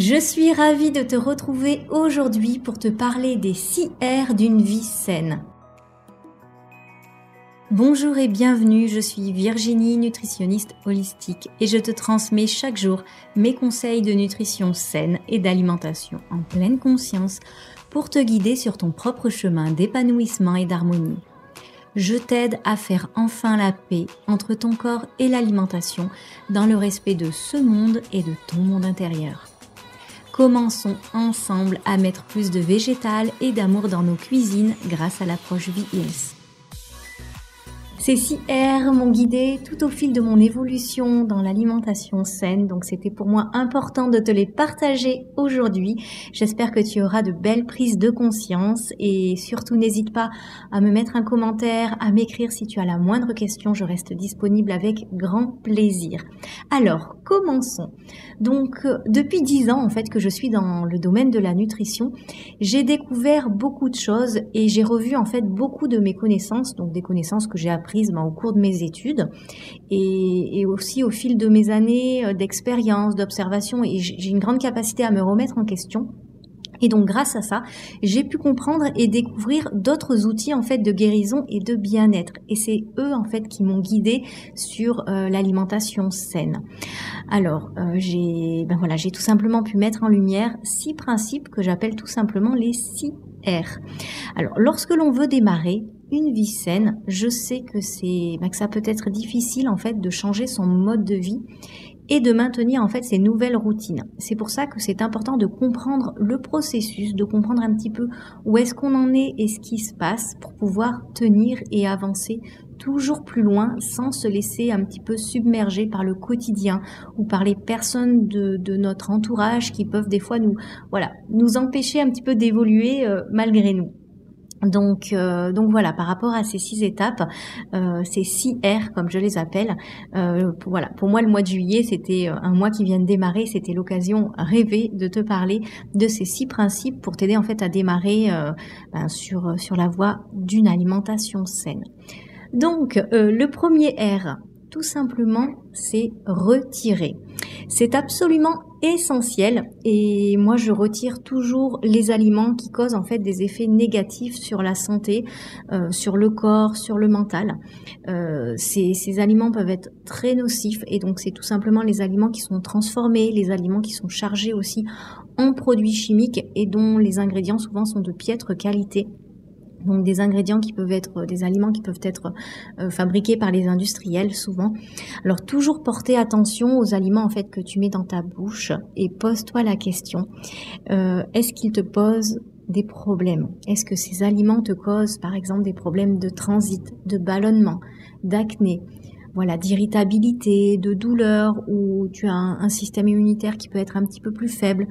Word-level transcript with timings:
Je 0.00 0.18
suis 0.18 0.54
ravie 0.54 0.92
de 0.92 1.02
te 1.02 1.14
retrouver 1.14 1.82
aujourd'hui 1.90 2.58
pour 2.58 2.78
te 2.78 2.88
parler 2.88 3.36
des 3.36 3.52
6 3.52 3.90
R 4.00 4.32
d'une 4.32 4.62
vie 4.62 4.82
saine. 4.82 5.42
Bonjour 7.70 8.16
et 8.16 8.26
bienvenue, 8.26 8.88
je 8.88 8.98
suis 8.98 9.30
Virginie, 9.30 9.98
nutritionniste 9.98 10.74
holistique 10.86 11.50
et 11.60 11.66
je 11.66 11.76
te 11.76 11.90
transmets 11.90 12.46
chaque 12.46 12.78
jour 12.78 13.04
mes 13.36 13.54
conseils 13.54 14.00
de 14.00 14.12
nutrition 14.12 14.72
saine 14.72 15.18
et 15.28 15.38
d'alimentation 15.38 16.18
en 16.30 16.38
pleine 16.38 16.78
conscience 16.78 17.38
pour 17.90 18.08
te 18.08 18.20
guider 18.20 18.56
sur 18.56 18.78
ton 18.78 18.92
propre 18.92 19.28
chemin 19.28 19.70
d'épanouissement 19.70 20.56
et 20.56 20.64
d'harmonie. 20.64 21.18
Je 21.94 22.14
t'aide 22.14 22.58
à 22.64 22.76
faire 22.76 23.10
enfin 23.16 23.58
la 23.58 23.72
paix 23.72 24.06
entre 24.26 24.54
ton 24.54 24.74
corps 24.74 25.04
et 25.18 25.28
l'alimentation 25.28 26.08
dans 26.48 26.64
le 26.64 26.78
respect 26.78 27.16
de 27.16 27.30
ce 27.30 27.58
monde 27.58 28.00
et 28.14 28.22
de 28.22 28.32
ton 28.46 28.62
monde 28.62 28.86
intérieur. 28.86 29.49
Commençons 30.40 30.96
ensemble 31.12 31.80
à 31.84 31.98
mettre 31.98 32.24
plus 32.24 32.50
de 32.50 32.60
végétal 32.60 33.30
et 33.42 33.52
d'amour 33.52 33.90
dans 33.90 34.00
nos 34.00 34.14
cuisines 34.14 34.74
grâce 34.86 35.20
à 35.20 35.26
l'approche 35.26 35.68
VIS. 35.68 36.39
Ces 38.00 38.16
six 38.16 38.38
R 38.48 38.94
m'ont 38.94 39.10
guidé 39.10 39.60
tout 39.62 39.84
au 39.84 39.90
fil 39.90 40.14
de 40.14 40.22
mon 40.22 40.40
évolution 40.40 41.24
dans 41.24 41.42
l'alimentation 41.42 42.24
saine, 42.24 42.66
donc 42.66 42.86
c'était 42.86 43.10
pour 43.10 43.26
moi 43.26 43.50
important 43.52 44.08
de 44.08 44.18
te 44.18 44.30
les 44.30 44.46
partager 44.46 45.26
aujourd'hui. 45.36 45.96
J'espère 46.32 46.70
que 46.70 46.80
tu 46.80 47.02
auras 47.02 47.20
de 47.20 47.30
belles 47.30 47.66
prises 47.66 47.98
de 47.98 48.08
conscience 48.08 48.94
et 48.98 49.36
surtout 49.36 49.76
n'hésite 49.76 50.14
pas 50.14 50.30
à 50.72 50.80
me 50.80 50.90
mettre 50.90 51.14
un 51.14 51.22
commentaire, 51.22 51.94
à 52.00 52.10
m'écrire 52.10 52.52
si 52.52 52.66
tu 52.66 52.80
as 52.80 52.86
la 52.86 52.96
moindre 52.96 53.34
question, 53.34 53.74
je 53.74 53.84
reste 53.84 54.14
disponible 54.14 54.72
avec 54.72 55.06
grand 55.12 55.58
plaisir. 55.62 56.22
Alors, 56.70 57.16
commençons. 57.26 57.90
Donc, 58.40 58.78
euh, 58.86 58.96
depuis 59.08 59.42
dix 59.42 59.68
ans 59.68 59.84
en 59.84 59.90
fait 59.90 60.08
que 60.08 60.20
je 60.20 60.30
suis 60.30 60.48
dans 60.48 60.86
le 60.86 60.98
domaine 60.98 61.30
de 61.30 61.38
la 61.38 61.52
nutrition, 61.52 62.12
j'ai 62.62 62.82
découvert 62.82 63.50
beaucoup 63.50 63.90
de 63.90 63.94
choses 63.94 64.40
et 64.54 64.68
j'ai 64.68 64.84
revu 64.84 65.16
en 65.16 65.26
fait 65.26 65.42
beaucoup 65.42 65.86
de 65.86 65.98
mes 65.98 66.14
connaissances, 66.14 66.74
donc 66.74 66.92
des 66.92 67.02
connaissances 67.02 67.46
que 67.46 67.58
j'ai 67.58 67.68
apprises 67.68 67.89
au 67.94 68.30
cours 68.30 68.52
de 68.52 68.60
mes 68.60 68.82
études 68.82 69.28
et, 69.90 70.64
aussi 70.66 71.02
au 71.02 71.10
fil 71.10 71.36
de 71.36 71.48
mes 71.48 71.70
années 71.70 72.24
euh, 72.24 72.32
d'expérience, 72.32 73.14
d'observation. 73.14 73.82
Et 73.84 73.98
j'ai 73.98 74.30
une 74.30 74.38
grande 74.38 74.58
capacité 74.58 75.04
à 75.04 75.10
me 75.10 75.22
remettre 75.22 75.58
en 75.58 75.64
question. 75.64 76.08
Et 76.82 76.88
donc 76.88 77.04
grâce 77.04 77.36
à 77.36 77.42
ça, 77.42 77.62
j'ai 78.02 78.24
pu 78.24 78.38
comprendre 78.38 78.86
et 78.96 79.06
découvrir 79.06 79.68
d'autres 79.74 80.26
outils 80.26 80.54
en 80.54 80.62
fait 80.62 80.78
de 80.78 80.92
guérison 80.92 81.44
et 81.48 81.60
de 81.60 81.74
bien-être. 81.74 82.32
Et 82.48 82.56
c'est 82.56 82.84
eux 82.98 83.12
en 83.12 83.24
fait 83.24 83.48
qui 83.48 83.62
m'ont 83.62 83.80
guidé 83.80 84.22
sur 84.54 85.06
euh, 85.08 85.28
l'alimentation 85.28 86.10
saine. 86.10 86.62
Alors 87.30 87.70
euh, 87.76 87.94
j'ai 87.96 88.64
ben 88.66 88.76
voilà 88.78 88.96
j'ai 88.96 89.10
tout 89.10 89.20
simplement 89.20 89.62
pu 89.62 89.76
mettre 89.76 90.02
en 90.02 90.08
lumière 90.08 90.56
six 90.62 90.94
principes 90.94 91.48
que 91.48 91.62
j'appelle 91.62 91.96
tout 91.96 92.06
simplement 92.06 92.54
les 92.54 92.72
six 92.72 93.12
R. 93.46 93.78
Alors 94.36 94.54
lorsque 94.56 94.94
l'on 94.94 95.10
veut 95.10 95.26
démarrer, 95.26 95.84
une 96.12 96.32
vie 96.32 96.46
saine, 96.46 97.00
je 97.06 97.28
sais 97.28 97.60
que 97.60 97.80
c'est 97.80 98.36
bah, 98.40 98.48
que 98.48 98.56
ça 98.56 98.68
peut 98.68 98.82
être 98.84 99.10
difficile 99.10 99.68
en 99.68 99.76
fait 99.76 100.00
de 100.00 100.10
changer 100.10 100.46
son 100.46 100.66
mode 100.66 101.04
de 101.04 101.14
vie 101.14 101.40
et 102.10 102.20
de 102.20 102.32
maintenir 102.32 102.82
en 102.82 102.88
fait 102.88 103.04
ces 103.04 103.18
nouvelles 103.18 103.56
routines. 103.56 104.04
C'est 104.18 104.34
pour 104.34 104.50
ça 104.50 104.66
que 104.66 104.80
c'est 104.80 105.00
important 105.00 105.36
de 105.36 105.46
comprendre 105.46 106.12
le 106.16 106.40
processus, 106.40 107.14
de 107.14 107.24
comprendre 107.24 107.62
un 107.62 107.72
petit 107.72 107.90
peu 107.90 108.08
où 108.44 108.58
est-ce 108.58 108.74
qu'on 108.74 108.96
en 108.96 109.14
est 109.14 109.34
et 109.38 109.46
ce 109.46 109.60
qui 109.60 109.78
se 109.78 109.94
passe 109.94 110.34
pour 110.40 110.52
pouvoir 110.54 111.02
tenir 111.14 111.58
et 111.70 111.86
avancer 111.86 112.40
toujours 112.78 113.24
plus 113.24 113.42
loin 113.42 113.76
sans 113.78 114.10
se 114.10 114.26
laisser 114.26 114.72
un 114.72 114.84
petit 114.84 115.00
peu 115.00 115.16
submerger 115.16 115.86
par 115.86 116.02
le 116.02 116.14
quotidien 116.14 116.80
ou 117.16 117.24
par 117.24 117.44
les 117.44 117.54
personnes 117.54 118.26
de, 118.26 118.58
notre 118.76 119.10
entourage 119.10 119.72
qui 119.72 119.84
peuvent 119.84 120.08
des 120.08 120.20
fois 120.20 120.38
nous 120.38 120.54
voilà 120.90 121.12
nous 121.28 121.56
empêcher 121.56 122.00
un 122.00 122.08
petit 122.08 122.22
peu 122.22 122.34
d'évoluer 122.34 123.06
euh, 123.06 123.20
malgré 123.30 123.74
nous. 123.74 123.92
Donc, 124.62 125.12
euh, 125.12 125.52
donc 125.52 125.70
voilà, 125.70 125.92
par 125.92 126.06
rapport 126.06 126.34
à 126.34 126.44
ces 126.44 126.58
six 126.58 126.82
étapes, 126.82 127.22
euh, 127.74 128.02
ces 128.04 128.24
six 128.24 128.58
R 128.62 128.92
comme 128.94 129.08
je 129.08 129.18
les 129.18 129.38
appelle, 129.38 129.76
euh, 130.14 130.52
pour, 130.52 130.70
voilà, 130.70 130.90
pour 130.96 131.08
moi 131.08 131.22
le 131.22 131.28
mois 131.28 131.42
de 131.42 131.46
juillet 131.46 131.82
c'était 131.82 132.28
un 132.28 132.52
mois 132.52 132.70
qui 132.70 132.84
vient 132.84 132.98
de 132.98 133.06
démarrer, 133.06 133.46
c'était 133.46 133.72
l'occasion 133.72 134.32
rêvée 134.36 134.90
de 134.92 135.08
te 135.08 135.20
parler 135.20 135.60
de 135.94 136.08
ces 136.08 136.24
six 136.24 136.46
principes 136.46 137.00
pour 137.00 137.16
t'aider 137.16 137.36
en 137.36 137.42
fait 137.42 137.62
à 137.62 137.68
démarrer 137.68 138.28
ben, 138.92 139.08
sur 139.08 139.54
sur 139.58 139.76
la 139.76 139.88
voie 139.88 140.24
d'une 140.32 140.68
alimentation 140.68 141.46
saine. 141.46 141.82
Donc 142.52 143.02
le 143.12 143.46
premier 143.46 143.94
R, 143.98 144.36
tout 144.70 144.82
simplement, 144.82 145.48
c'est 145.72 146.10
retirer. 146.26 147.16
C'est 147.72 147.94
absolument 147.94 148.64
essentiel 148.82 149.70
et 149.84 150.36
moi 150.36 150.56
je 150.56 150.72
retire 150.72 151.22
toujours 151.22 151.78
les 151.84 152.10
aliments 152.10 152.56
qui 152.56 152.68
causent 152.68 152.96
en 152.96 153.04
fait 153.04 153.18
des 153.18 153.42
effets 153.42 153.68
négatifs 153.68 154.34
sur 154.34 154.60
la 154.60 154.74
santé, 154.74 155.24
euh, 155.70 155.88
sur 155.92 156.16
le 156.16 156.30
corps, 156.30 156.76
sur 156.76 156.98
le 156.98 157.06
mental. 157.06 157.58
Euh, 158.08 158.54
ces, 158.56 158.92
ces, 158.94 159.20
aliments 159.20 159.52
peuvent 159.52 159.70
être 159.70 159.88
très 160.04 160.34
nocifs 160.34 160.82
et 160.88 160.98
donc 160.98 161.20
c'est 161.20 161.30
tout 161.30 161.44
simplement 161.44 161.82
les 161.82 162.00
aliments 162.00 162.30
qui 162.30 162.40
sont 162.40 162.60
transformés, 162.60 163.30
les 163.30 163.52
aliments 163.52 163.80
qui 163.80 163.92
sont 163.92 164.08
chargés 164.08 164.52
aussi 164.52 164.84
en 165.38 165.52
produits 165.52 165.92
chimiques 165.92 166.44
et 166.56 166.66
dont 166.66 166.98
les 166.98 167.20
ingrédients 167.20 167.58
souvent 167.58 167.84
sont 167.84 168.00
de 168.00 168.12
piètre 168.12 168.56
qualité. 168.56 169.06
Donc 169.84 170.04
des 170.04 170.20
ingrédients 170.20 170.60
qui 170.60 170.72
peuvent 170.72 170.92
être, 170.92 171.24
des 171.24 171.44
aliments 171.44 171.72
qui 171.72 171.82
peuvent 171.82 172.00
être 172.02 172.32
euh, 172.78 172.90
fabriqués 172.90 173.36
par 173.36 173.50
les 173.50 173.66
industriels 173.66 174.34
souvent. 174.34 174.72
Alors 175.24 175.42
toujours 175.42 175.82
porter 175.82 176.16
attention 176.16 176.78
aux 176.78 176.94
aliments 176.94 177.24
en 177.24 177.28
fait 177.28 177.50
que 177.50 177.60
tu 177.60 177.78
mets 177.78 177.90
dans 177.90 178.04
ta 178.04 178.22
bouche 178.22 178.72
et 178.96 179.08
pose-toi 179.08 179.62
la 179.62 179.76
question 179.76 180.28
euh, 180.90 181.22
est-ce 181.34 181.52
qu'ils 181.52 181.72
te 181.72 181.80
posent 181.80 182.40
des 182.68 182.84
problèmes? 182.84 183.48
Est-ce 183.66 183.84
que 183.84 183.96
ces 183.96 184.22
aliments 184.22 184.62
te 184.62 184.72
causent 184.72 185.18
par 185.18 185.34
exemple 185.34 185.62
des 185.62 185.72
problèmes 185.72 186.18
de 186.18 186.28
transit, 186.28 186.82
de 187.06 187.18
ballonnement, 187.18 187.80
d'acné 188.22 188.82
voilà, 189.34 189.56
d'irritabilité, 189.56 190.76
de 190.76 190.92
douleur, 190.92 191.54
ou 191.68 192.08
tu 192.12 192.26
as 192.26 192.32
un 192.32 192.68
système 192.68 193.06
immunitaire 193.06 193.56
qui 193.56 193.68
peut 193.68 193.78
être 193.78 193.96
un 193.96 194.04
petit 194.04 194.20
peu 194.20 194.32
plus 194.32 194.48
faible, 194.48 194.88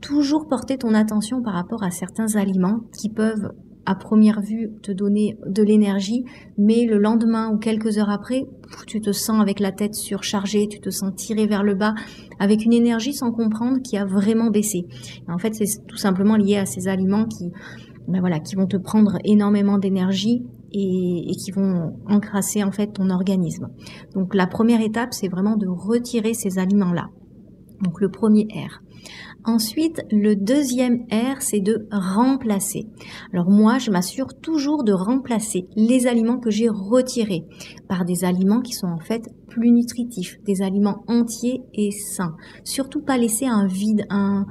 toujours 0.00 0.48
porter 0.48 0.78
ton 0.78 0.94
attention 0.94 1.42
par 1.42 1.54
rapport 1.54 1.82
à 1.82 1.90
certains 1.90 2.36
aliments 2.36 2.80
qui 2.96 3.08
peuvent 3.08 3.52
à 3.86 3.94
première 3.94 4.40
vue 4.40 4.70
te 4.82 4.92
donner 4.92 5.36
de 5.46 5.62
l'énergie, 5.62 6.24
mais 6.58 6.86
le 6.86 6.98
lendemain 6.98 7.50
ou 7.50 7.58
quelques 7.58 7.98
heures 7.98 8.10
après, 8.10 8.46
tu 8.86 9.00
te 9.00 9.12
sens 9.12 9.40
avec 9.40 9.60
la 9.60 9.72
tête 9.72 9.94
surchargée, 9.94 10.68
tu 10.68 10.80
te 10.80 10.90
sens 10.90 11.14
tiré 11.16 11.46
vers 11.46 11.62
le 11.62 11.74
bas, 11.74 11.94
avec 12.38 12.64
une 12.64 12.72
énergie 12.72 13.12
sans 13.12 13.32
comprendre 13.32 13.78
qui 13.82 13.96
a 13.96 14.04
vraiment 14.04 14.50
baissé. 14.50 14.86
en 15.28 15.38
fait, 15.38 15.54
c'est 15.54 15.86
tout 15.86 15.96
simplement 15.96 16.36
lié 16.36 16.56
à 16.56 16.66
ces 16.66 16.88
aliments 16.88 17.24
qui, 17.24 17.50
ben 18.08 18.20
voilà, 18.20 18.40
qui 18.40 18.54
vont 18.54 18.66
te 18.66 18.76
prendre 18.76 19.18
énormément 19.24 19.78
d'énergie 19.78 20.42
et, 20.72 21.30
et, 21.30 21.34
qui 21.34 21.50
vont 21.50 21.94
encrasser 22.06 22.62
en 22.62 22.70
fait 22.70 22.88
ton 22.88 23.10
organisme. 23.10 23.68
Donc 24.14 24.34
la 24.34 24.46
première 24.46 24.80
étape, 24.80 25.12
c'est 25.12 25.28
vraiment 25.28 25.56
de 25.56 25.66
retirer 25.66 26.34
ces 26.34 26.58
aliments-là. 26.58 27.08
Donc 27.82 28.00
le 28.00 28.10
premier 28.10 28.46
R. 28.54 28.82
Ensuite, 29.44 30.02
le 30.10 30.34
deuxième 30.34 31.06
R, 31.10 31.40
c'est 31.40 31.60
de 31.60 31.88
remplacer. 31.90 32.86
Alors 33.32 33.48
moi, 33.48 33.78
je 33.78 33.90
m'assure 33.90 34.38
toujours 34.40 34.84
de 34.84 34.92
remplacer 34.92 35.66
les 35.76 36.06
aliments 36.06 36.38
que 36.38 36.50
j'ai 36.50 36.68
retirés 36.68 37.44
par 37.88 38.04
des 38.04 38.24
aliments 38.24 38.60
qui 38.60 38.72
sont 38.72 38.88
en 38.88 38.98
fait 38.98 39.30
plus 39.48 39.70
nutritifs, 39.70 40.38
des 40.44 40.62
aliments 40.62 41.04
entiers 41.08 41.62
et 41.74 41.90
sains. 41.90 42.36
Surtout 42.64 43.00
pas 43.00 43.16
laisser 43.16 43.46
un 43.46 43.66
vide, 43.66 44.04
un, 44.10 44.44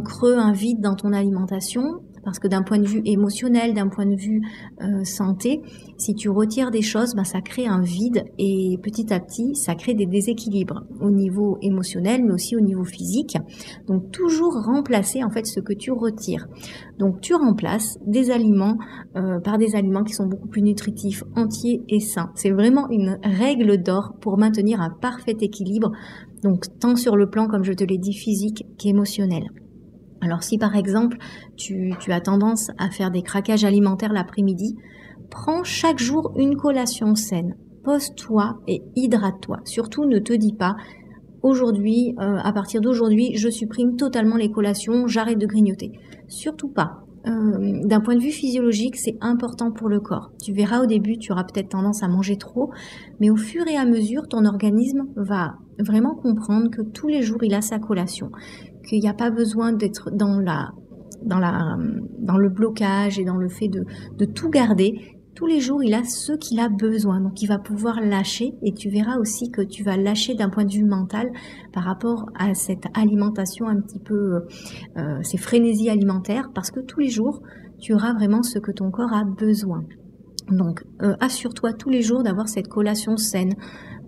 creux, 0.00 0.36
un 0.36 0.52
vide 0.52 0.80
dans 0.80 0.94
ton 0.94 1.12
alimentation 1.12 2.02
parce 2.24 2.38
que 2.38 2.48
d'un 2.48 2.62
point 2.62 2.78
de 2.78 2.86
vue 2.86 3.02
émotionnel, 3.04 3.74
d'un 3.74 3.88
point 3.88 4.06
de 4.06 4.16
vue 4.16 4.42
euh, 4.82 5.04
santé, 5.04 5.62
si 5.96 6.14
tu 6.14 6.28
retires 6.28 6.70
des 6.70 6.82
choses, 6.82 7.14
ben, 7.14 7.24
ça 7.24 7.40
crée 7.40 7.66
un 7.66 7.80
vide 7.80 8.24
et 8.38 8.78
petit 8.82 9.12
à 9.12 9.20
petit, 9.20 9.54
ça 9.54 9.74
crée 9.74 9.94
des 9.94 10.06
déséquilibres 10.06 10.84
au 11.00 11.10
niveau 11.10 11.58
émotionnel, 11.62 12.24
mais 12.24 12.32
aussi 12.32 12.56
au 12.56 12.60
niveau 12.60 12.84
physique. 12.84 13.36
Donc 13.86 14.10
toujours 14.10 14.54
remplacer 14.64 15.22
en 15.24 15.30
fait 15.30 15.46
ce 15.46 15.60
que 15.60 15.72
tu 15.72 15.90
retires. 15.90 16.46
Donc 16.98 17.20
tu 17.20 17.34
remplaces 17.34 17.98
des 18.06 18.30
aliments 18.30 18.76
euh, 19.16 19.40
par 19.40 19.58
des 19.58 19.76
aliments 19.76 20.04
qui 20.04 20.14
sont 20.14 20.26
beaucoup 20.26 20.48
plus 20.48 20.62
nutritifs, 20.62 21.24
entiers 21.36 21.82
et 21.88 22.00
sains. 22.00 22.30
C'est 22.34 22.50
vraiment 22.50 22.88
une 22.90 23.18
règle 23.22 23.82
d'or 23.82 24.14
pour 24.20 24.38
maintenir 24.38 24.80
un 24.80 24.90
parfait 24.90 25.36
équilibre, 25.40 25.92
donc 26.42 26.64
tant 26.80 26.96
sur 26.96 27.16
le 27.16 27.28
plan, 27.28 27.48
comme 27.48 27.64
je 27.64 27.72
te 27.72 27.84
l'ai 27.84 27.98
dit, 27.98 28.14
physique 28.14 28.64
qu'émotionnel. 28.78 29.44
Alors 30.20 30.42
si 30.42 30.58
par 30.58 30.76
exemple 30.76 31.18
tu, 31.56 31.94
as 32.08 32.20
tendance 32.20 32.70
à 32.78 32.90
faire 32.90 33.10
des 33.10 33.22
craquages 33.22 33.64
alimentaires 33.64 34.12
l'après-midi, 34.12 34.76
prends 35.30 35.64
chaque 35.64 35.98
jour 35.98 36.32
une 36.36 36.56
collation 36.56 37.14
saine. 37.14 37.56
Pose-toi 37.84 38.60
et 38.66 38.82
hydrate-toi. 38.96 39.60
Surtout 39.64 40.04
ne 40.04 40.18
te 40.18 40.32
dis 40.32 40.52
pas 40.52 40.76
aujourd'hui, 41.42 42.14
euh, 42.18 42.38
à 42.42 42.52
partir 42.52 42.80
d'aujourd'hui, 42.80 43.36
je 43.36 43.48
supprime 43.48 43.96
totalement 43.96 44.36
les 44.36 44.50
collations, 44.50 45.06
j'arrête 45.06 45.38
de 45.38 45.46
grignoter. 45.46 45.92
Surtout 46.26 46.68
pas. 46.68 47.04
Euh, 47.26 47.80
d'un 47.84 48.00
point 48.00 48.14
de 48.14 48.20
vue 48.20 48.30
physiologique, 48.30 48.96
c'est 48.96 49.16
important 49.20 49.70
pour 49.70 49.88
le 49.88 50.00
corps. 50.00 50.30
Tu 50.42 50.52
verras 50.52 50.82
au 50.82 50.86
début, 50.86 51.18
tu 51.18 51.32
auras 51.32 51.44
peut-être 51.44 51.70
tendance 51.70 52.02
à 52.02 52.08
manger 52.08 52.36
trop, 52.36 52.70
mais 53.20 53.30
au 53.30 53.36
fur 53.36 53.66
et 53.66 53.76
à 53.76 53.84
mesure, 53.84 54.28
ton 54.28 54.44
organisme 54.44 55.06
va 55.16 55.56
vraiment 55.78 56.14
comprendre 56.14 56.70
que 56.70 56.82
tous 56.82 57.08
les 57.08 57.22
jours, 57.22 57.42
il 57.42 57.54
a 57.54 57.60
sa 57.60 57.78
collation 57.78 58.30
qu'il 58.88 59.00
n'y 59.00 59.08
a 59.08 59.14
pas 59.14 59.30
besoin 59.30 59.72
d'être 59.72 60.10
dans 60.10 60.40
la 60.40 60.72
dans 61.22 62.36
le 62.36 62.48
blocage 62.48 63.18
et 63.18 63.24
dans 63.24 63.36
le 63.36 63.48
fait 63.48 63.68
de, 63.68 64.24
tout 64.24 64.50
garder 64.50 65.16
tous 65.34 65.46
les 65.46 65.60
jours, 65.60 65.84
il 65.84 65.94
a 65.94 66.02
ce 66.02 66.32
qu'il 66.32 66.58
a 66.58 66.68
besoin. 66.68 67.20
Donc, 67.20 67.42
il 67.42 67.46
va 67.46 67.58
pouvoir 67.58 68.00
lâcher 68.00 68.54
et 68.62 68.74
tu 68.74 68.90
verras 68.90 69.18
aussi 69.18 69.52
que 69.52 69.62
tu 69.62 69.84
vas 69.84 69.96
lâcher 69.96 70.34
d'un 70.34 70.50
point 70.50 70.64
de 70.64 70.72
vue 70.72 70.84
mental 70.84 71.30
par 71.72 71.84
rapport 71.84 72.26
à 72.36 72.54
cette 72.54 72.86
alimentation 72.94 73.68
un 73.68 73.80
petit 73.80 74.00
peu, 74.00 74.40
euh, 74.96 75.22
ces 75.22 75.38
frénésies 75.38 75.90
alimentaires 75.90 76.50
parce 76.52 76.72
que 76.72 76.80
tous 76.80 76.98
les 76.98 77.08
jours, 77.08 77.40
tu 77.78 77.94
auras 77.94 78.14
vraiment 78.14 78.42
ce 78.42 78.58
que 78.58 78.72
ton 78.72 78.90
corps 78.90 79.12
a 79.12 79.22
besoin. 79.24 79.84
Donc, 80.50 80.82
euh, 81.02 81.14
assure-toi 81.20 81.72
tous 81.72 81.90
les 81.90 82.02
jours 82.02 82.24
d'avoir 82.24 82.48
cette 82.48 82.66
collation 82.66 83.16
saine. 83.16 83.54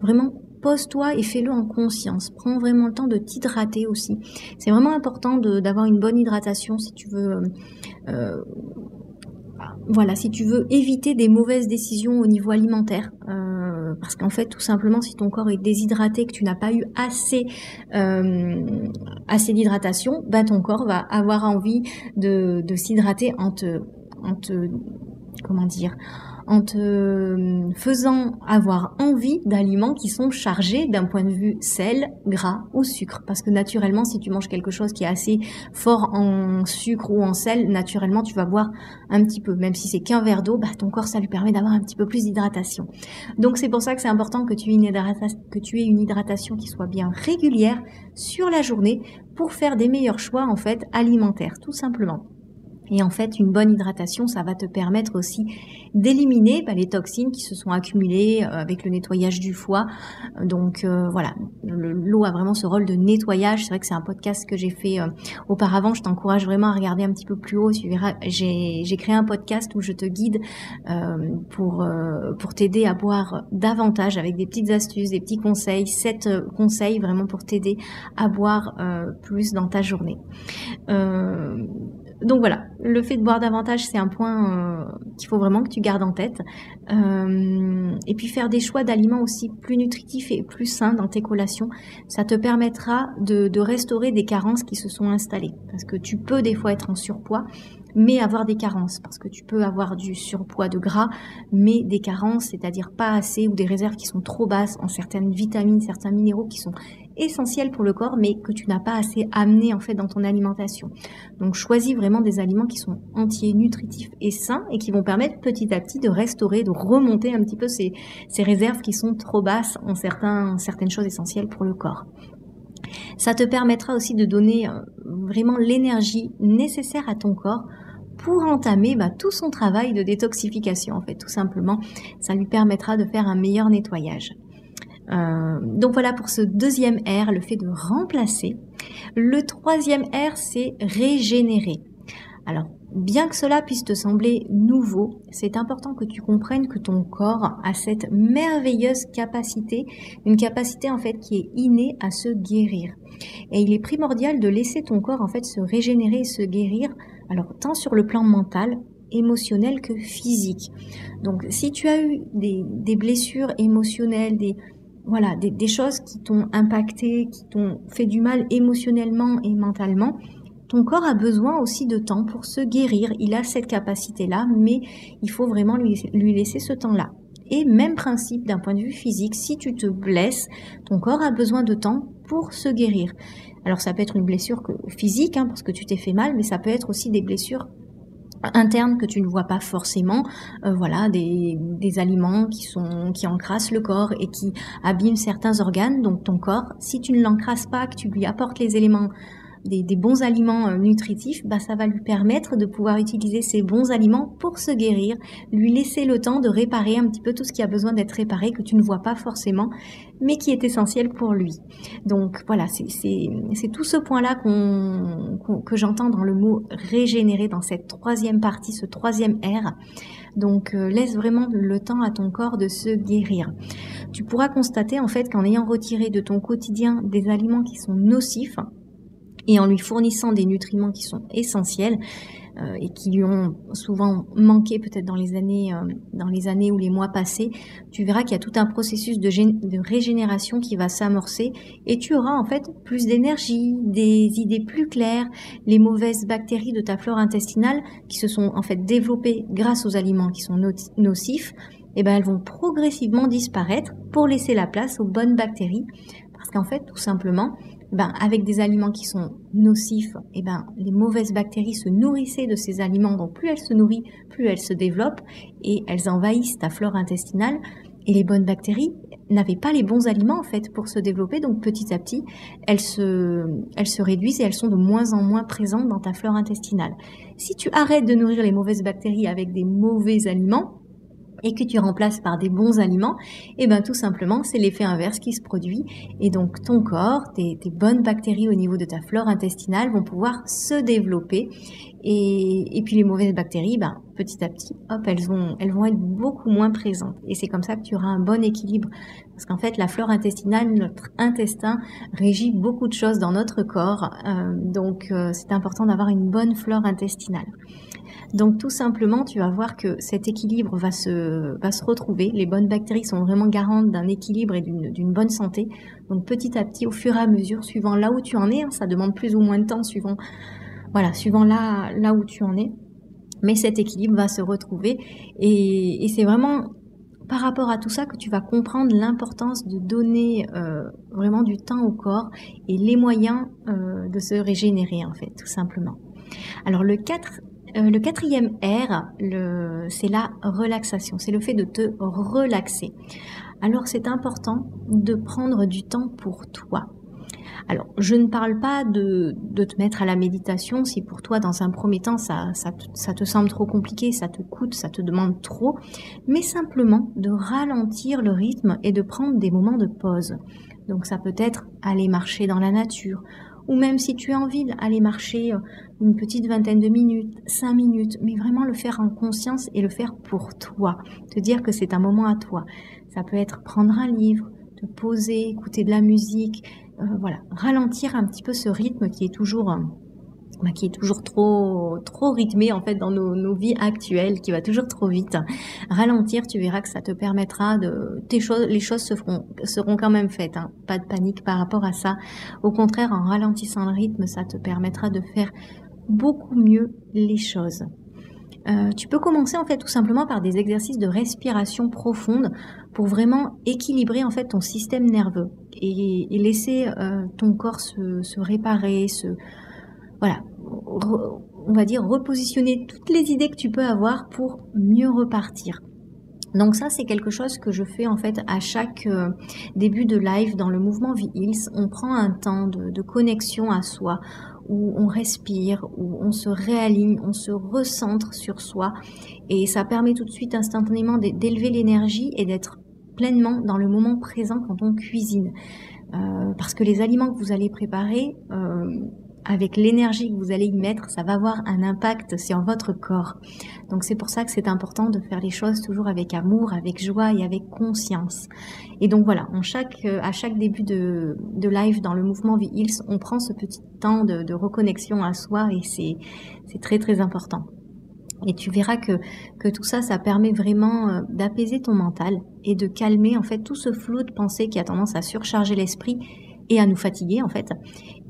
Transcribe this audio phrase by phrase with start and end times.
[0.03, 2.31] Vraiment, pose-toi et fais-le en conscience.
[2.31, 4.19] Prends vraiment le temps de t'hydrater aussi.
[4.59, 7.43] C'est vraiment important d'avoir une bonne hydratation si tu veux
[8.09, 8.43] euh,
[9.89, 14.47] voilà, si tu veux éviter des mauvaises décisions au niveau alimentaire, euh, parce qu'en fait,
[14.47, 17.47] tout simplement, si ton corps est déshydraté, que tu n'as pas eu assez,
[17.95, 18.89] euh,
[19.49, 21.83] d'hydratation, bah, ton corps va avoir envie
[22.17, 23.81] de, s'hydrater en te,
[24.23, 24.69] en te,
[25.43, 25.97] comment dire,
[26.51, 32.09] en te euh, faisant avoir envie d'aliments qui sont chargés d'un point de vue sel,
[32.27, 33.23] gras ou sucre.
[33.25, 35.39] Parce que naturellement, si tu manges quelque chose qui est assez
[35.73, 38.71] fort en sucre ou en sel, naturellement, tu vas boire
[39.11, 39.55] un petit peu.
[39.55, 41.95] Même si c'est qu'un verre d'eau, bah, ton corps, ça lui permet d'avoir un petit
[41.95, 42.89] peu plus d'hydratation.
[43.39, 44.91] Donc c'est pour ça que c'est important que tu, aies une
[45.53, 47.81] que tu aies une hydratation qui soit bien régulière
[48.17, 49.03] sur la journée
[49.37, 52.27] pour faire des meilleurs choix en fait alimentaires, tout simplement.
[52.91, 55.47] Et en fait, une bonne hydratation, ça va te permettre aussi
[55.95, 59.87] d'éliminer bah, les toxines qui se sont accumulées euh, avec le nettoyage du foie.
[60.43, 61.35] Donc euh, voilà,
[61.65, 63.65] l'eau a vraiment ce rôle de nettoyage.
[63.65, 65.09] C'est vrai que c'est un podcast que j'ai fait euh,
[65.49, 65.95] auparavant.
[65.95, 67.71] Je t'encourage vraiment à regarder un petit peu plus haut.
[67.71, 70.39] Tu verras, j'ai créé un podcast où je te guide
[71.51, 71.87] pour
[72.39, 77.27] pour t'aider à boire davantage avec des petites astuces, des petits conseils, sept conseils vraiment
[77.27, 77.77] pour t'aider
[78.17, 78.75] à boire
[79.23, 80.19] plus dans ta journée
[82.23, 84.85] donc voilà, le fait de boire davantage, c'est un point euh,
[85.17, 86.41] qu'il faut vraiment que tu gardes en tête.
[86.91, 91.23] Euh, et puis faire des choix d'aliments aussi plus nutritifs et plus sains dans tes
[91.23, 91.71] collations,
[92.09, 95.55] ça te permettra de, de restaurer des carences qui se sont installées.
[95.71, 97.47] Parce que tu peux des fois être en surpoids
[97.95, 101.09] mais avoir des carences, parce que tu peux avoir du surpoids de gras,
[101.53, 105.33] mais des carences, c'est-à-dire pas assez ou des réserves qui sont trop basses en certaines
[105.33, 106.73] vitamines, certains minéraux qui sont
[107.21, 110.25] essentiels pour le corps, mais que tu n'as pas assez amené en fait dans ton
[110.25, 110.91] alimentation.
[111.39, 115.41] Donc choisis vraiment des aliments qui sont entiers, nutritifs et sains et qui vont permettre
[115.41, 117.93] petit à petit de restaurer, de remonter un petit peu ces,
[118.39, 122.05] réserves qui sont trop basses en certaines choses essentielles pour le corps.
[123.19, 124.73] Ça te permettra aussi de donner euh,
[125.05, 127.65] vraiment l'énergie nécessaire à ton corps
[128.17, 131.79] pour entamer bah, tout son travail de détoxification en fait tout simplement
[132.21, 134.35] ça lui permettra de faire un meilleur nettoyage
[135.13, 138.57] euh, donc voilà pour ce deuxième R le fait de remplacer
[139.17, 141.81] le troisième R c'est régénérer
[142.47, 147.05] alors Bien que cela puisse te sembler nouveau, c'est important que tu comprennes que ton
[147.05, 149.87] corps a cette merveilleuse capacité,
[150.27, 152.93] une capacité en fait qui est innée à se guérir.
[153.53, 156.91] Et il est primordial de laisser ton corps en fait se régénérer et se guérir,
[157.29, 158.77] alors tant sur le plan mental,
[159.13, 160.73] émotionnel que physique.
[161.23, 164.57] Donc si tu as eu des, blessures émotionnelles, des,
[165.11, 170.17] voilà, des choses qui t'ont impacté, qui t'ont fait du mal émotionnellement et mentalement,
[170.69, 173.13] ton corps a besoin aussi de temps pour se guérir.
[173.19, 174.81] Il a cette capacité-là, mais
[175.21, 177.11] il faut vraiment lui, laisser ce temps-là.
[177.51, 180.47] Et même principe d'un point de vue physique, si tu te blesses,
[180.87, 183.13] ton corps a besoin de temps pour se guérir.
[183.65, 186.45] Alors ça peut être une blessure physique, hein, parce que tu t'es fait mal, mais
[186.45, 187.67] ça peut être aussi des blessures
[188.55, 190.25] internes que tu ne vois pas forcément,
[190.65, 195.61] euh, voilà, des, des, aliments qui sont qui encrassent le corps et qui abîment certains
[195.61, 196.03] organes.
[196.03, 199.11] Donc ton corps, si tu ne l'encrasses pas, que tu lui apportes les éléments
[199.65, 203.91] des, bons aliments euh, nutritifs, bah, ça va lui permettre de pouvoir utiliser ces bons
[203.91, 205.17] aliments pour se guérir,
[205.53, 208.13] lui laisser le temps de réparer un petit peu tout ce qui a besoin d'être
[208.13, 209.71] réparé, que tu ne vois pas forcément,
[210.21, 211.55] mais qui est essentiel pour lui.
[212.07, 218.41] Donc voilà, c'est tout ce point-là que j'entends dans le mot régénérer, dans cette troisième
[218.41, 219.75] partie, ce troisième R.
[220.37, 223.53] Donc euh, laisse vraiment le temps à ton corps de se guérir.
[224.13, 227.95] Tu pourras constater en fait qu'en ayant retiré de ton quotidien des aliments qui sont
[227.95, 228.57] nocifs,
[229.47, 231.99] et en lui fournissant des nutriments qui sont essentiels
[232.61, 236.73] euh, et qui lui ont souvent manqué peut-être dans les années euh, dans les années
[236.73, 237.51] ou les mois passés,
[237.91, 239.31] tu verras qu'il y a tout un processus de,
[239.89, 241.53] régénération qui va s'amorcer
[241.87, 245.27] et tu auras en fait plus d'énergie, des idées plus claires,
[245.67, 249.97] les mauvaises bactéries de ta flore intestinale qui se sont en fait développées grâce aux
[249.97, 250.59] aliments qui sont
[250.99, 251.53] nocifs,
[251.97, 255.87] et eh ben elles vont progressivement disparaître pour laisser la place aux bonnes bactéries.
[256.33, 257.57] Parce qu'en fait tout simplement
[257.93, 262.47] ben, avec des aliments qui sont nocifs, et eh ben, les mauvaises bactéries se nourrissaient
[262.47, 263.17] de ces aliments.
[263.17, 265.21] Donc plus elles se nourrissent, plus elles se développent
[265.63, 267.59] et elles envahissent ta flore intestinale.
[268.07, 268.95] Et les bonnes bactéries,
[269.31, 271.41] n'avaient pas les bons aliments en fait pour se développer.
[271.41, 272.25] Donc petit à petit,
[272.67, 276.13] elles se, elles se réduisent et elles sont de moins en moins présentes dans ta
[276.13, 276.95] flore intestinale.
[277.37, 280.80] Si tu arrêtes de nourrir les mauvaises bactéries avec des mauvais aliments,
[281.43, 283.17] et que tu remplaces par des bons aliments,
[283.59, 285.85] et eh ben tout simplement c'est l'effet inverse qui se produit.
[286.21, 290.49] Et donc ton corps, tes, bonnes bactéries au niveau de ta flore intestinale vont pouvoir
[290.49, 291.49] se développer.
[292.03, 295.99] Et, puis les mauvaises bactéries, ben, petit à petit, hop, elles vont, elles vont être
[295.99, 297.17] beaucoup moins présentes.
[297.29, 298.89] Et c'est comme ça que tu auras un bon équilibre.
[299.33, 301.79] Parce qu'en fait la flore intestinale, notre intestin
[302.15, 306.55] régit beaucoup de choses dans notre corps, euh, donc euh, c'est important d'avoir une bonne
[306.55, 307.47] flore intestinale.
[308.35, 312.31] Donc tout simplement, tu vas voir que cet équilibre va se, va se retrouver.
[312.33, 315.69] Les bonnes bactéries sont vraiment garantes d'un équilibre et d'une bonne santé.
[316.09, 318.63] Donc petit à petit, au fur et à mesure, suivant là où tu en es,
[318.63, 320.17] hein, ça demande plus ou moins de temps suivant,
[320.93, 322.73] voilà, suivant là, là où tu en es.
[323.43, 324.99] Mais cet équilibre va se retrouver
[325.39, 326.67] et, c'est vraiment
[327.29, 330.83] par rapport à tout ça que tu vas comprendre l'importance de donner euh,
[331.13, 332.29] vraiment du temps au corps
[332.69, 335.97] et les moyens euh, de se régénérer en fait, tout simplement.
[336.67, 337.41] Alors le 4
[337.77, 339.05] euh, le quatrième R,
[339.89, 342.93] c'est la relaxation, c'est le fait de te relaxer.
[343.63, 346.89] Alors c'est important de prendre du temps pour toi.
[347.69, 351.63] Alors, je ne parle pas de, te mettre à la méditation si pour toi, dans
[351.63, 355.41] un premier temps, ça, ça, te semble trop compliqué, ça te coûte, ça te demande
[355.41, 355.79] trop,
[356.27, 360.37] mais simplement de ralentir le rythme et de prendre des moments de pause.
[360.89, 363.23] Donc ça peut être aller marcher dans la nature,
[363.71, 365.59] ou même si tu as envie d'aller marcher euh,
[366.01, 369.89] une petite vingtaine de minutes, cinq minutes, mais vraiment le faire en conscience et le
[369.89, 370.99] faire pour toi,
[371.31, 372.67] te dire que c'est un moment à toi.
[373.15, 376.65] Ça peut être prendre un livre, te poser, écouter de la musique,
[376.99, 379.71] euh, voilà, ralentir un petit peu ce rythme qui est toujours...
[379.71, 379.79] Euh,
[380.63, 384.61] bah, qui est toujours trop trop rythmé en fait dans nos, vies actuelles, qui va
[384.61, 385.37] toujours trop vite.
[385.91, 390.31] Ralentir, tu verras que ça te permettra de tes choses, les choses seront quand même
[390.31, 390.57] faites.
[390.57, 390.71] Hein.
[390.87, 392.17] Pas de panique par rapport à ça.
[392.63, 395.51] Au contraire, en ralentissant le rythme, ça te permettra de faire
[396.09, 397.85] beaucoup mieux les choses.
[398.69, 402.51] Euh, tu peux commencer en fait tout simplement par des exercices de respiration profonde
[402.93, 405.49] pour vraiment équilibrer en fait ton système nerveux
[405.81, 409.29] et, laisser euh, ton corps se, se réparer, se
[410.21, 410.41] voilà,
[410.71, 415.81] on va dire, repositionner toutes les idées que tu peux avoir pour mieux repartir.
[416.55, 419.29] Donc ça, c'est quelque chose que je fais en fait à chaque euh,
[419.77, 421.71] début de live dans le mouvement V-Hills.
[421.75, 424.21] On prend un temps de, connexion à soi,
[424.69, 428.93] où on respire, où on se réaligne, on se recentre sur soi.
[429.49, 432.79] Et ça permet tout de suite instantanément d'élever l'énergie et d'être
[433.17, 435.53] pleinement dans le moment présent quand on cuisine.
[436.15, 439.07] Euh, parce que les aliments que vous allez préparer, euh,
[439.51, 443.35] avec l'énergie que vous allez y mettre, ça va avoir un impact sur votre corps.
[443.91, 447.03] Donc c'est pour ça que c'est important de faire les choses toujours avec amour, avec
[447.03, 448.47] joie et avec conscience.
[449.01, 453.41] Et donc voilà, euh, à chaque début de, live dans le mouvement V-Hills, on prend
[453.41, 457.65] ce petit temps de, reconnexion à soi et c'est très très important.
[458.47, 459.19] Et tu verras que,
[459.59, 463.59] que tout ça, ça permet vraiment euh, d'apaiser ton mental et de calmer en fait
[463.59, 466.19] tout ce flot de pensée qui a tendance à surcharger l'esprit
[466.71, 467.67] et à nous fatiguer en fait.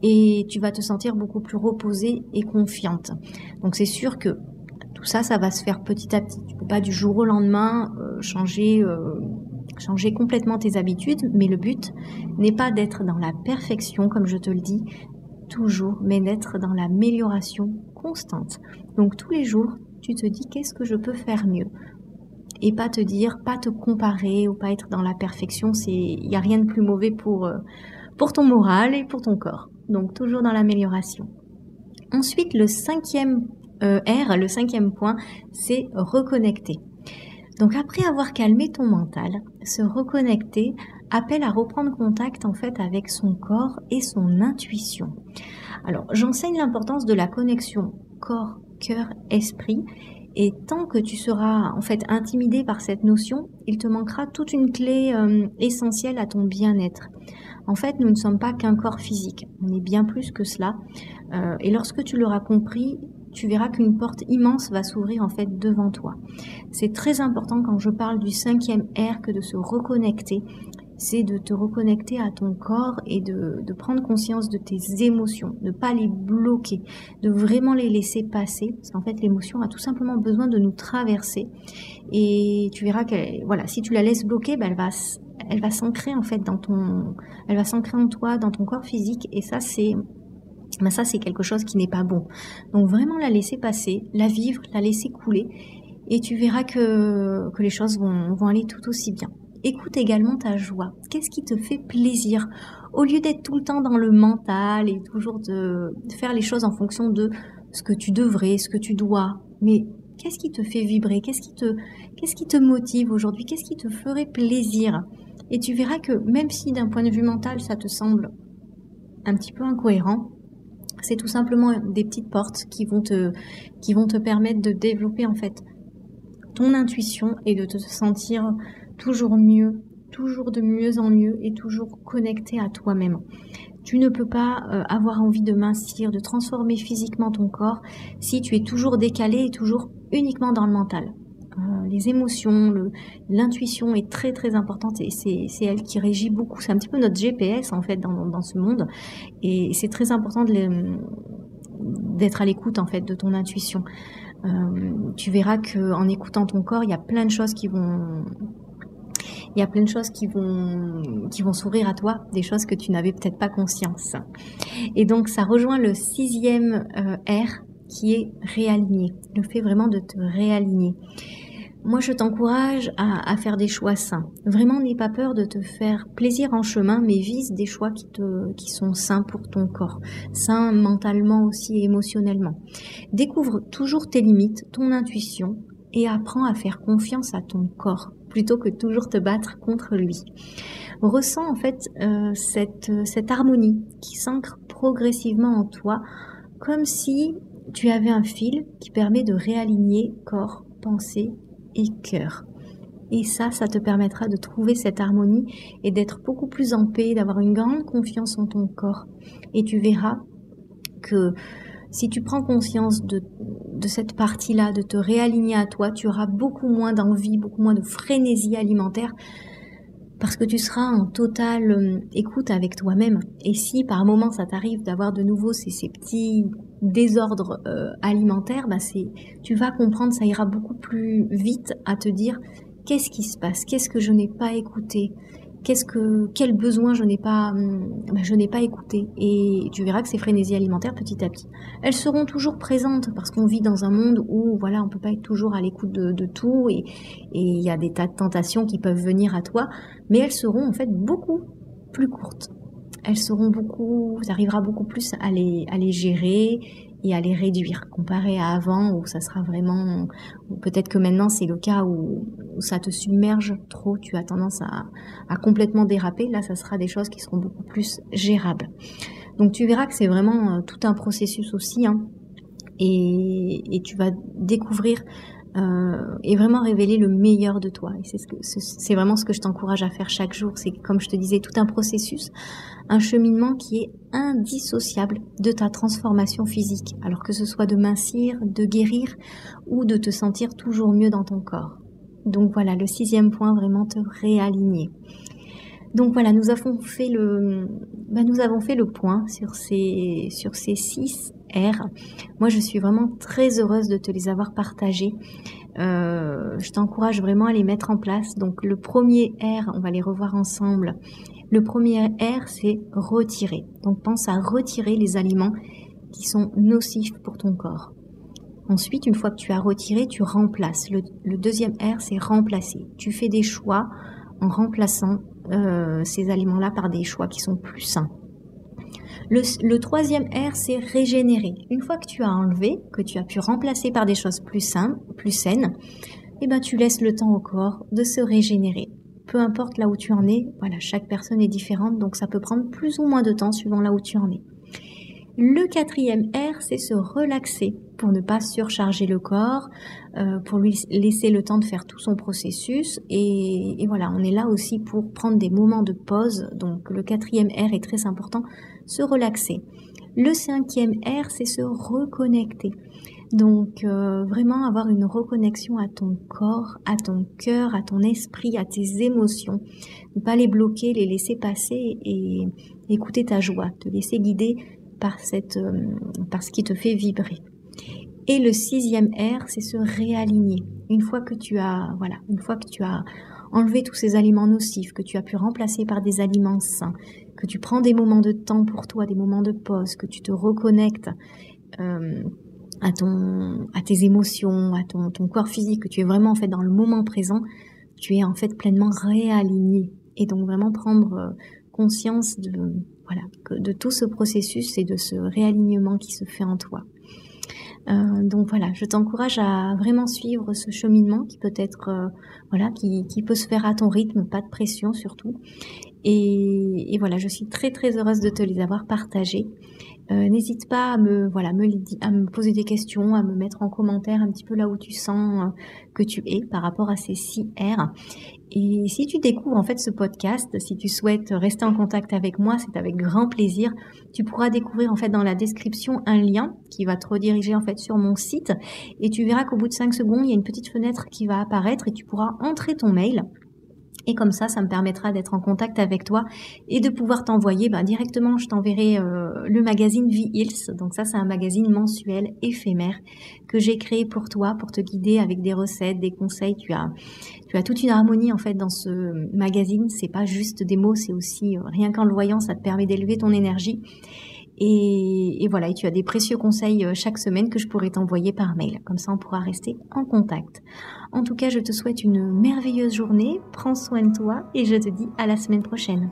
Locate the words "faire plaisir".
175.63-176.53